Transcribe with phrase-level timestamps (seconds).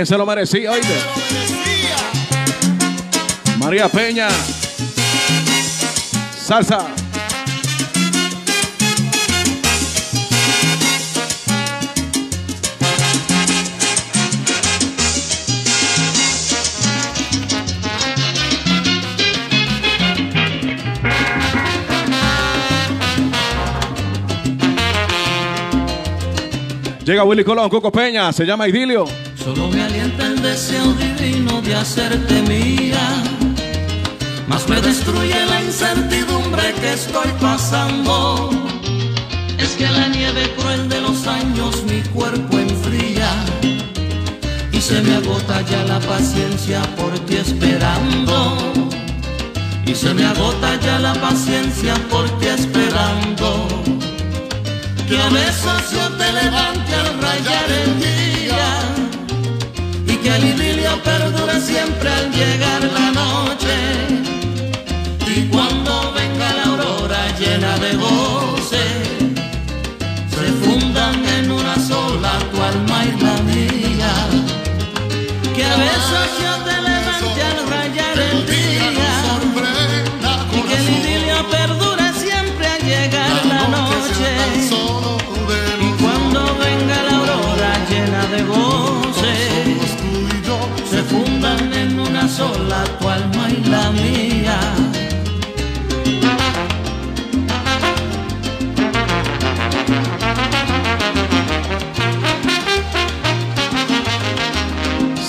[0.00, 0.94] También se lo merecía, oíste.
[0.94, 0.98] lo
[1.30, 1.96] merecía.
[3.58, 4.28] María Peña.
[6.34, 6.86] Salsa.
[27.04, 29.04] Llega Willy Colón, Coco Peña, se llama Idilio.
[29.42, 33.00] Solo me alienta el deseo divino de hacerte mía.
[34.46, 38.50] Más me destruye la incertidumbre que estoy pasando.
[39.58, 43.30] Es que la nieve cruel de los años mi cuerpo enfría.
[44.72, 48.58] Y se me agota ya la paciencia por ti esperando.
[49.86, 53.66] Y se me agota ya la paciencia por ti esperando.
[55.08, 58.29] Que a besos yo te levante al rayar el día
[60.22, 63.74] que el idilio perdure siempre al llegar la noche.
[65.34, 68.39] Y cuando venga la aurora llena de goce,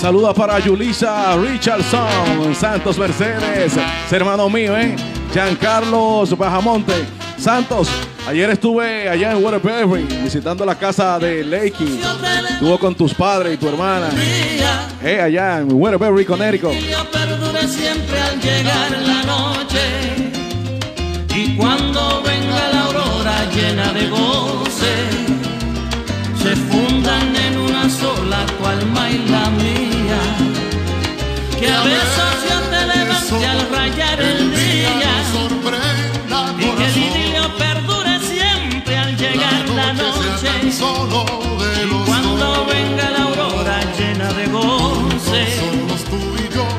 [0.02, 4.96] Saluda para Yulisa Richardson, Santos Mercedes, es hermano mío, ¿eh?
[5.32, 7.06] Giancarlos Bajamonte.
[7.38, 7.88] Santos,
[8.28, 12.02] ayer estuve allá en Waterbury visitando la casa de Lakey.
[12.50, 14.10] Estuvo con tus padres y tu hermana,
[15.04, 16.72] eh, allá en Waterbury, Connecticut.
[17.68, 20.32] siempre al llegar la noche.
[21.36, 24.96] Y cuando venga la aurora llena de goce,
[26.42, 29.12] se fundan en una sola tu alma
[40.92, 41.84] noche.
[41.84, 45.46] Y cuando venga la aurora llena de goce,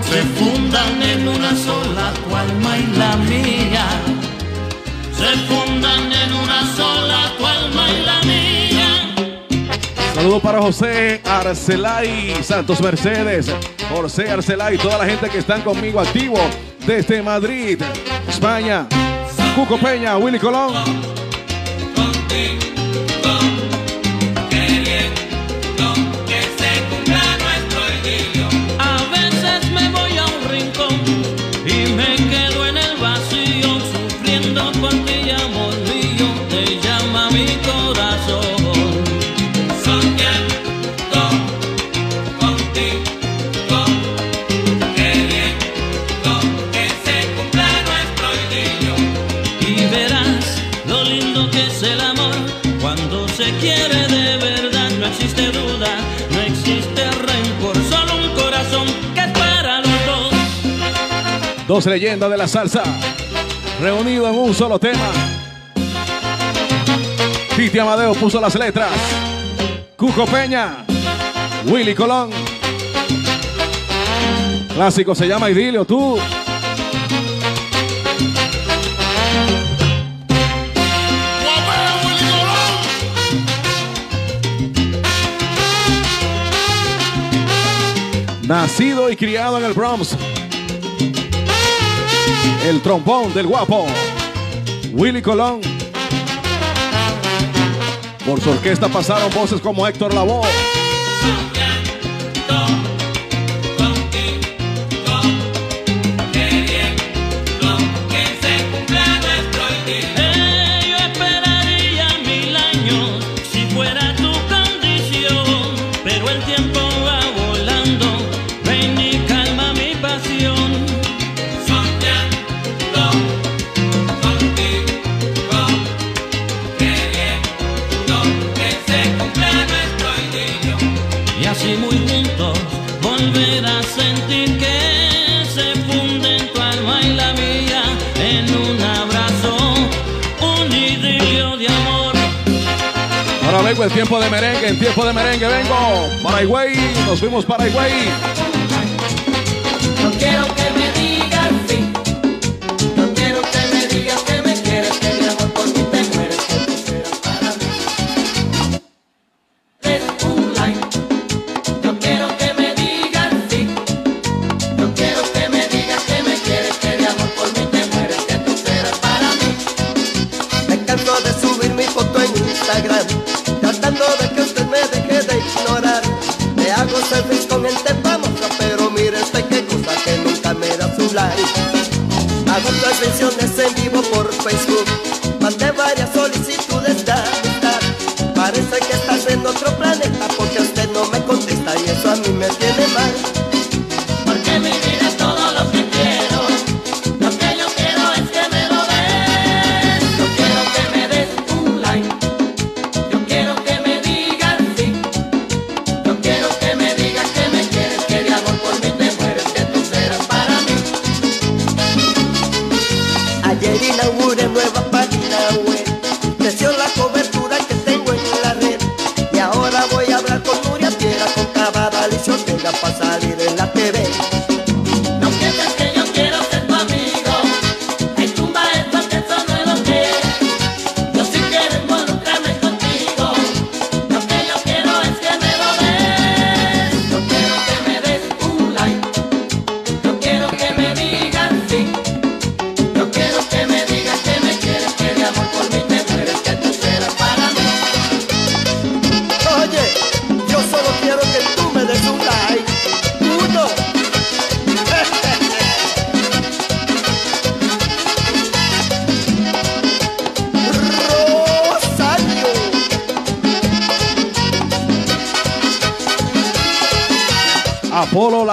[0.08, 3.86] se fundan en una sola tu alma y la mía.
[5.16, 9.68] Se fundan en una sola tu alma y la mía.
[10.14, 13.50] Saludos para José Arcelay, Santos Mercedes,
[13.90, 16.38] José Arcelay, toda la gente que están conmigo activo
[16.86, 17.80] desde Madrid,
[18.28, 18.86] España.
[19.54, 21.21] Cuco Peña, Willy Colón.
[61.86, 62.82] Leyenda de la salsa,
[63.80, 65.10] reunido en un solo tema.
[67.56, 68.90] Titi Amadeo puso las letras.
[69.96, 70.84] Cuco Peña,
[71.66, 72.30] Willy Colón.
[74.74, 76.18] Clásico se llama Idilio, tú.
[88.46, 90.16] Nacido y criado en el Bronx,
[92.64, 93.86] el trombón del guapo,
[94.92, 95.60] Willy Colón.
[98.24, 100.46] Por su orquesta pasaron voces como Héctor Lavoe.
[143.82, 146.08] fue el tiempo de merengue, en tiempo de merengue vengo.
[146.22, 146.72] Paraguay,
[147.04, 148.08] nos fuimos Paraguay.
[150.04, 150.10] No
[181.28, 182.54] cantar.
[182.54, 184.81] Hago transmisiones en vivo por Facebook.
[222.80, 223.11] passar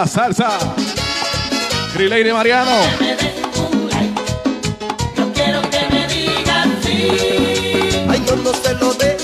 [0.10, 0.58] salsa.
[1.94, 2.72] Grilei de Mariano.
[5.16, 8.06] Yo quiero que me digas sí.
[8.10, 9.19] Ay, yo no se.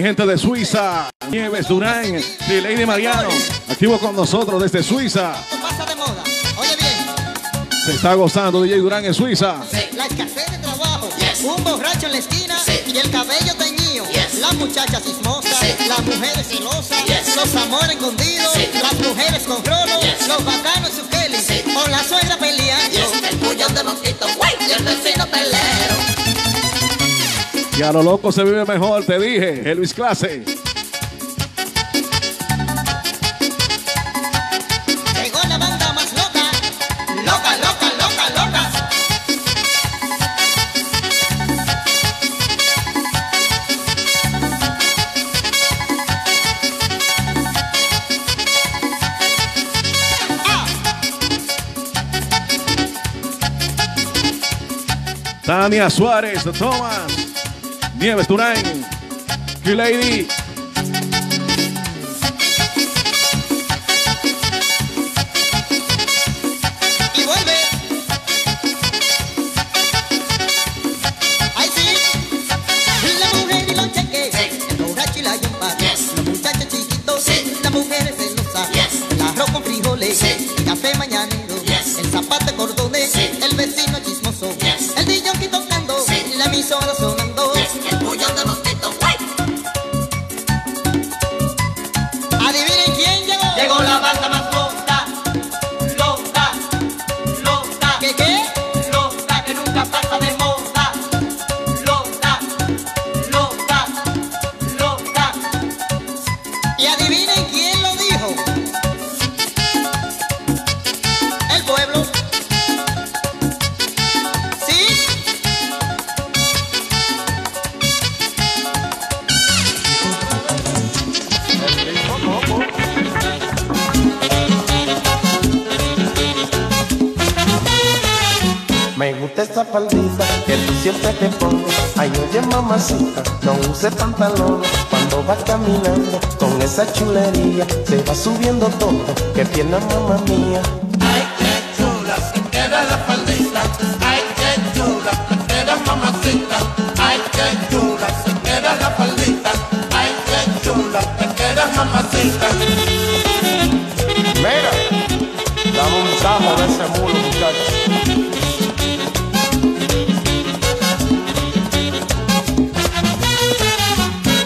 [0.00, 1.10] Mi gente de Suiza.
[1.28, 2.06] Nieves Durán
[2.48, 3.28] y Lady Mariano.
[3.68, 5.34] Activo con nosotros desde Suiza.
[5.60, 6.24] Pasa de moda.
[6.56, 9.56] Oye bien, Se está gozando DJ Durán en Suiza.
[9.94, 11.42] la escasez de trabajo, Yes.
[11.44, 12.80] un borracho en la esquina Sí.
[12.86, 14.40] y el cabello teñido, Yes.
[14.40, 15.86] las muchachas chismosas, Sí.
[15.86, 17.36] las mujeres celosas, Yes.
[17.36, 18.68] los amores escondidos, Sí.
[18.82, 20.28] las mujeres con rolo, Yes.
[20.28, 21.60] los bacanos y su Kelly, Sí.
[21.74, 22.98] con la suegra peleando.
[23.30, 26.19] El puñón de mosquito, güey, y el vecino pelero.
[27.80, 29.70] Y a lo loco se vive mejor, te dije.
[29.70, 30.44] Elvis Clase.
[35.14, 36.50] Llegó la banda más loca,
[37.24, 38.70] Loca, loca, loca, loca.
[55.46, 57.09] Tania Suárez, Thomas.
[58.00, 58.56] Nieves Durán.
[59.62, 60.39] Q-Lady.
[134.20, 134.60] Cuando
[135.26, 139.06] vas caminando con esa chulería, se va subiendo todo.
[139.34, 140.60] Que pierna, mamá mía.
[141.00, 142.16] Ay, qué chula,
[142.50, 143.62] queda la faldita.
[144.06, 145.12] Ay, qué chula,
[145.48, 146.58] queda mamacita.
[146.98, 148.08] Ay, qué chula,
[148.44, 149.52] queda la faldita.
[149.90, 151.00] Ay, qué chula,
[151.34, 152.89] queda mamacita.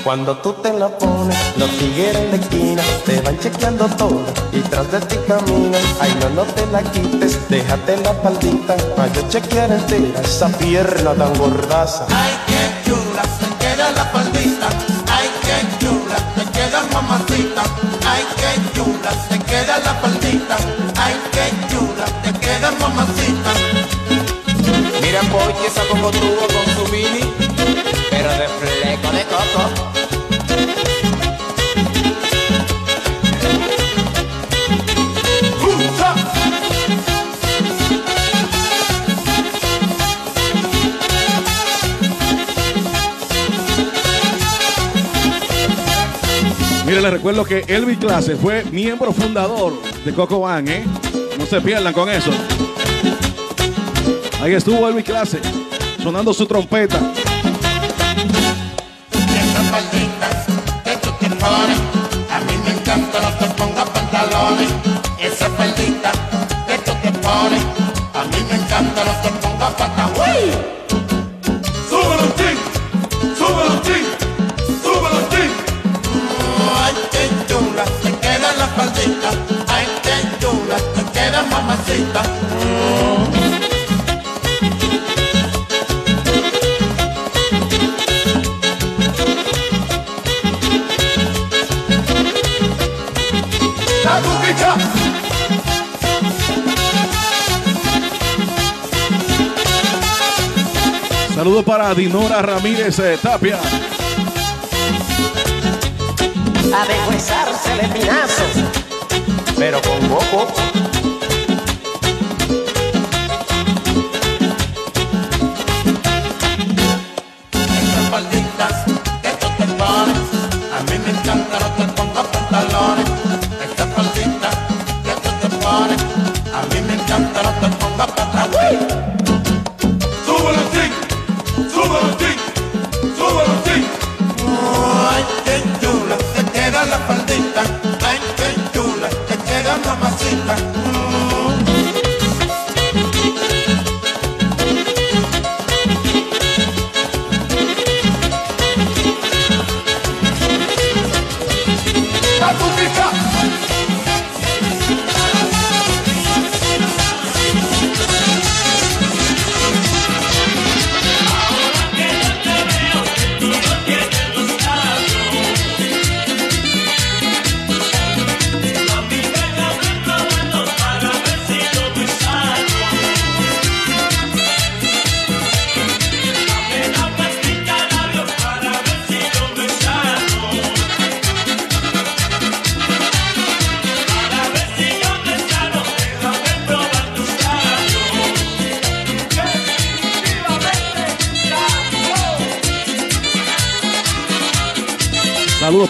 [0.04, 4.20] Cuando tú te la pones, los tigres en la esquina te van chequeando todo
[4.52, 5.80] y tras de ti caminan.
[5.98, 11.14] Ay, no, no te la quites, déjate la faldita para yo chequear entera esa pierna
[11.14, 12.06] tan gordaza.
[12.10, 14.68] Ay, qué chula, se queda la faldita.
[15.08, 17.62] Ay, qué chula, se queda mamacita.
[18.06, 20.56] Ay, qué chula, se queda la faldita.
[21.02, 23.52] Ay, qué chula, te queda mamacita.
[25.00, 27.83] Mira Pochi esa cocotudo con su mini,
[28.24, 29.70] pero de fleco de coco.
[46.86, 50.84] Mire, les recuerdo que Elvis Clase fue miembro fundador de Coco Van, ¿eh?
[51.38, 52.30] No se pierdan con eso.
[54.40, 55.40] Ahí estuvo Elvis Clase,
[56.02, 57.00] sonando su trompeta.
[62.94, 64.70] Encanta, no te pongas pantalones.
[65.18, 66.12] Esa faldita
[66.66, 67.62] que tú te pones,
[68.14, 70.56] a mí me encanta, no te pongas pantalones.
[71.88, 72.60] ¡Súbelo, ching!
[73.38, 74.06] ¡Súbelo, ching!
[74.82, 75.52] ¡Súbelo, ching!
[76.82, 79.30] Ay, qué chula, se queda la faldita.
[79.68, 82.22] Ay, qué chula, se queda mamacita.
[82.22, 83.33] ¡La
[94.10, 94.76] cuquicha!
[101.34, 103.58] Saludos para Dinora Ramírez eh, Tapia.
[106.76, 108.44] A deshuesarse de pinazo,
[109.58, 110.93] pero con boco.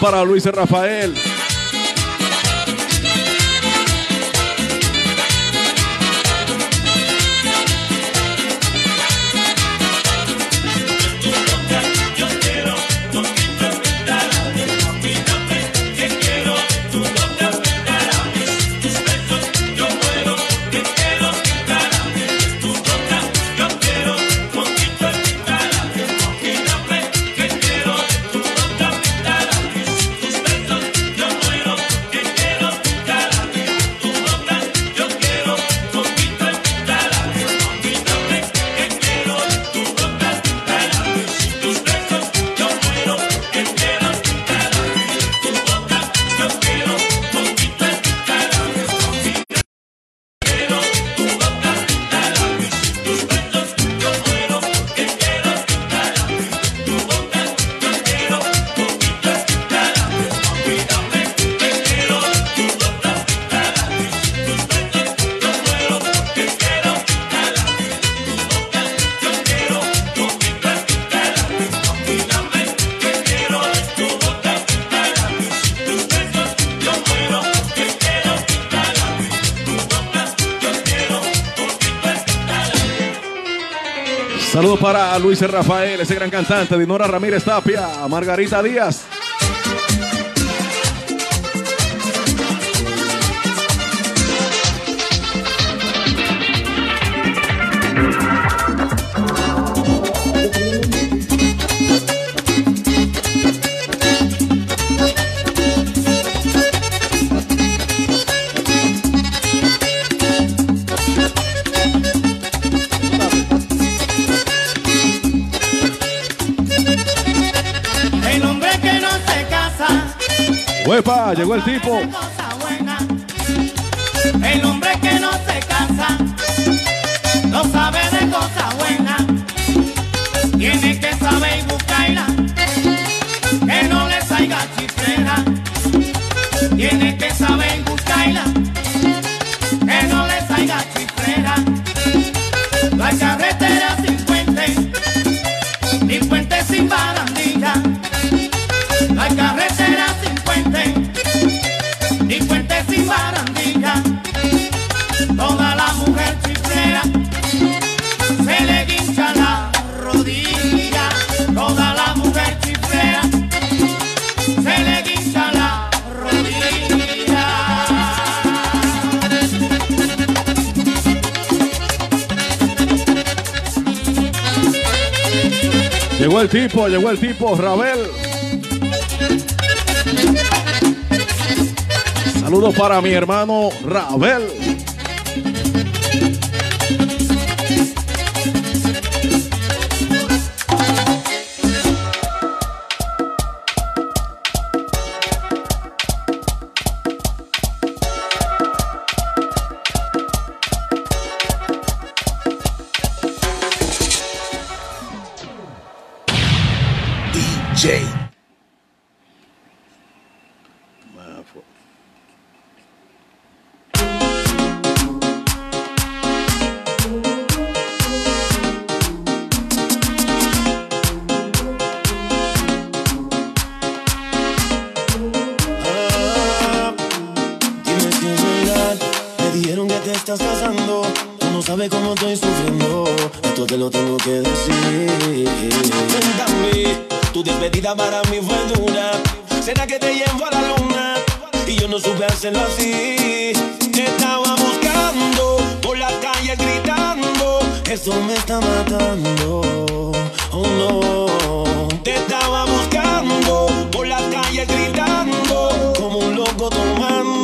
[0.05, 1.34] para Luis Rafael.
[84.55, 89.05] Saludos para Luis Rafael, ese gran cantante, Dinora Ramírez Tapia, Margarita Díaz,
[121.35, 121.99] llegó el tipo.
[176.55, 177.99] tipo, llegó el tipo, Rabel.
[182.39, 184.64] Saludos para mi hermano Rabel.
[207.85, 208.25] DJ.
[230.15, 231.03] estás casando.
[231.39, 233.05] Tú no sabes cómo estoy sufriendo.
[233.43, 235.24] Esto te lo tengo que decir
[237.55, 239.11] despedida para mí fue dura.
[239.63, 241.15] ¿Será que te llevo a la luna?
[241.67, 243.53] Y yo no supe hacerlo así.
[243.93, 247.59] Te estaba buscando por las calles gritando.
[247.89, 249.61] Eso me está matando.
[250.51, 251.87] Oh no.
[252.03, 255.93] Te estaba buscando por las calles gritando.
[255.97, 257.34] Como un loco tomando.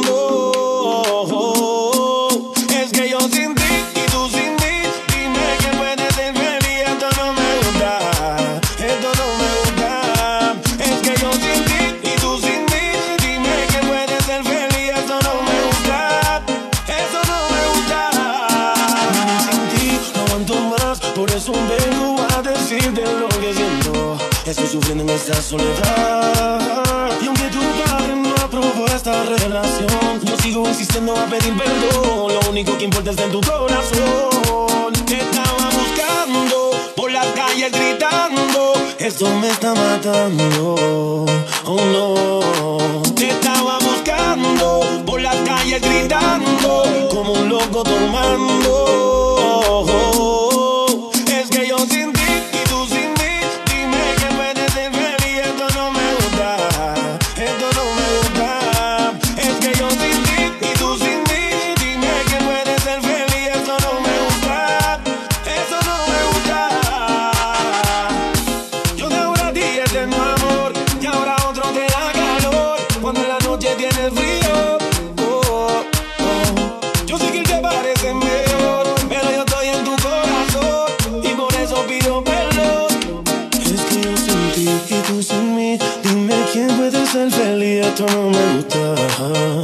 [25.42, 27.12] soledad.
[27.22, 32.34] Y aunque tu padre no aprobó esta relación, yo sigo insistiendo a pedir perdón.
[32.34, 34.94] Lo único que importa es en tu corazón.
[35.06, 38.74] Te estaba buscando por las calles gritando.
[39.00, 41.26] Esto me está matando.
[41.66, 42.11] Oh no.
[88.02, 89.61] tú no me gustas.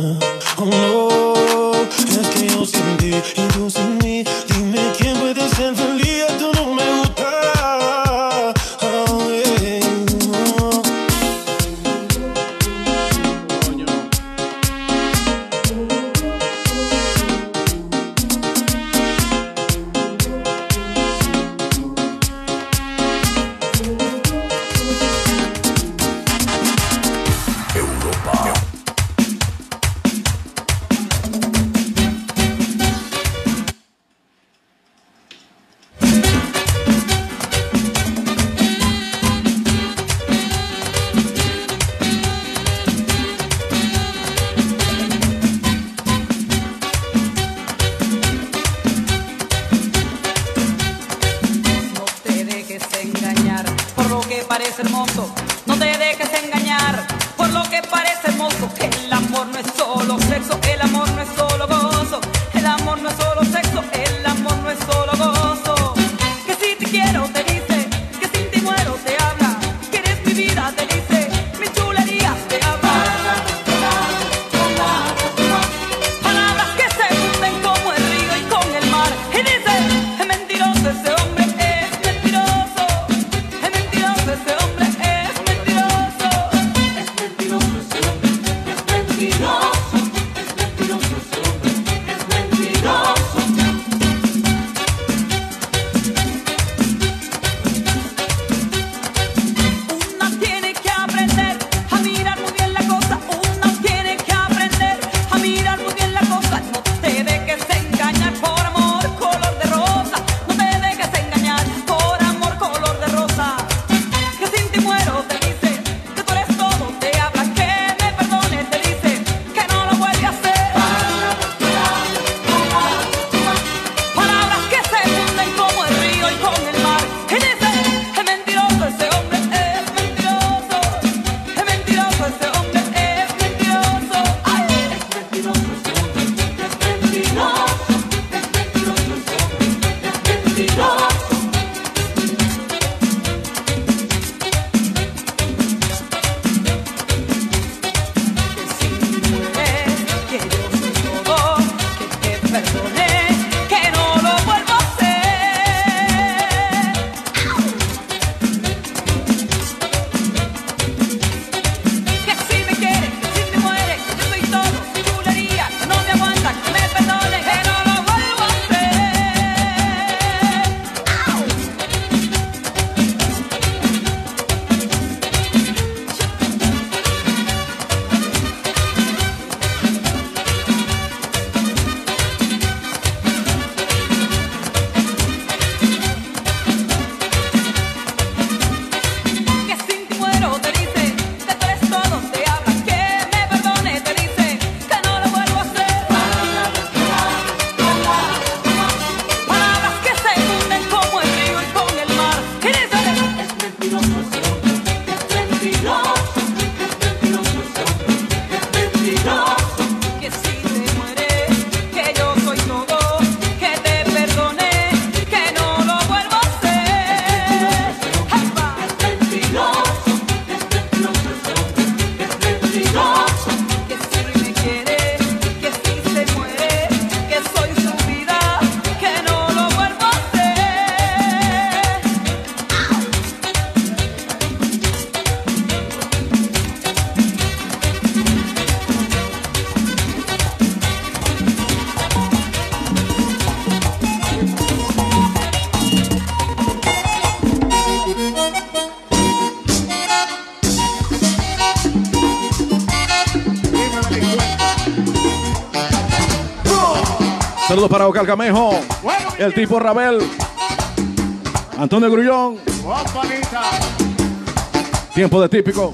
[258.08, 258.80] Saludos para Ocal Camejo.
[259.38, 260.20] El tipo Rabel.
[261.78, 262.58] Antonio Grullón.
[265.14, 265.94] Tiempo de típico.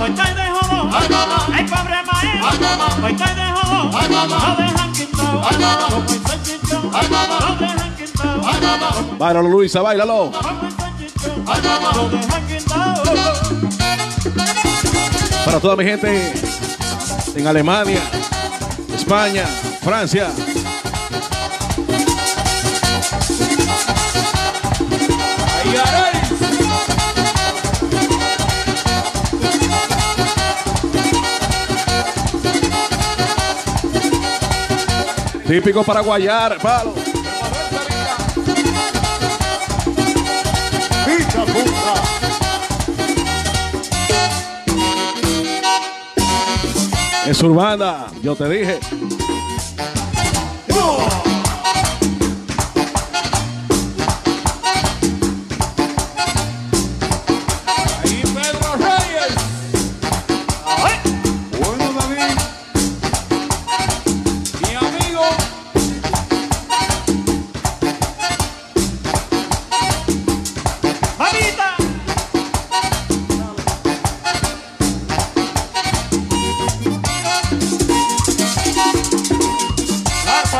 [0.00, 0.90] Hoy estoy de jodón.
[0.94, 2.46] Ay, pobre maestro.
[3.04, 3.92] Hoy estoy de jodón.
[3.92, 5.42] Lo dejan quitado.
[5.42, 6.90] Como ese chichón.
[6.90, 8.40] Lo dejan quitado.
[9.18, 10.32] Báilalo, Luisa, báilalo.
[10.32, 13.02] Lo dejan quitado.
[15.44, 16.32] Para toda mi gente
[17.34, 18.00] en Alemania,
[18.94, 19.44] España,
[19.82, 20.30] Francia.
[35.50, 36.94] Típico para guayar, palo.
[47.26, 48.78] Es urbana, yo te dije.
[50.68, 51.19] Ahí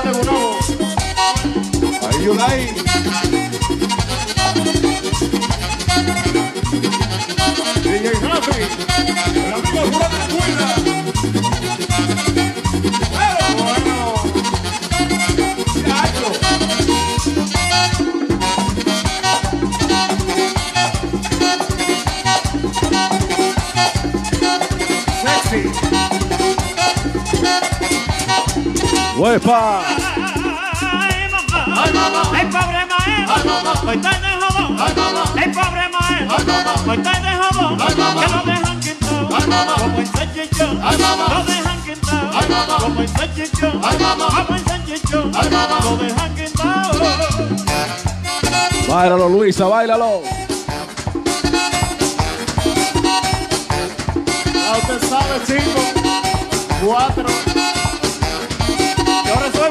[0.03, 0.21] de.
[2.43, 2.75] Ahí.
[7.83, 8.63] DJ Rafi.
[9.35, 9.81] El amigo
[29.21, 29.83] ¡Huepa!
[29.83, 29.91] Ay,
[32.47, 33.37] pobre maestro,
[33.87, 34.81] hoy estoy de jodón.
[34.81, 34.95] Ay,
[35.53, 36.41] pobre maestro,
[36.87, 37.77] hoy estoy de jodón.
[37.77, 37.93] Que
[38.33, 39.29] lo dejan quitado,
[39.77, 40.81] como ese chichón.
[40.81, 43.73] Lo dejan quitado, como ese chichón.
[43.79, 45.39] Como ese chichón, lo
[45.99, 46.99] dejan quitado.
[48.89, 50.23] Báilalo, Luisa, báilalo.
[54.55, 55.83] Ya usted sabe, cinco,
[56.87, 57.29] cuatro.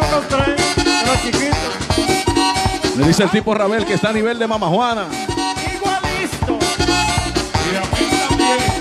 [0.09, 2.97] Yo resuelvo con tres, pero chiquito.
[2.97, 5.07] Le dice el tipo Rabel que está a nivel de Mama Juana.
[5.73, 6.59] Igualito.
[7.71, 8.78] Y a mí también.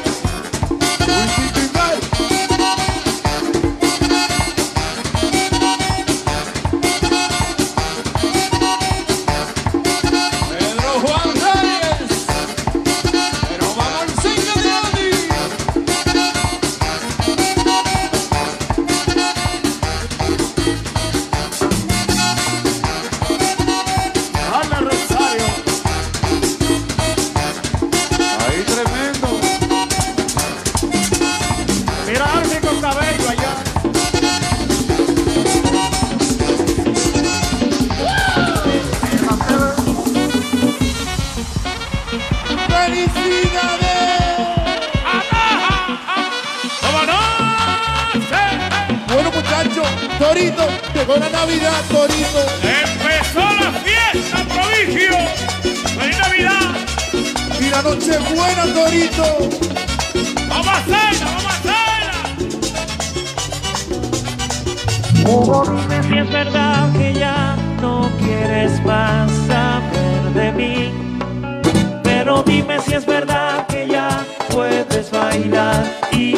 [51.80, 55.16] Empezó la fiesta, prodigio.
[55.96, 56.74] ¡Feliz Navidad!
[57.60, 59.48] Y la noche buena, Torito.
[60.48, 62.18] ¡Vamos a hacerla, vamos a hacerla!
[65.24, 70.92] Hugo, dime si es verdad que ya no quieres más saber de mí.
[72.02, 76.36] Pero dime si es verdad que ya puedes bailar y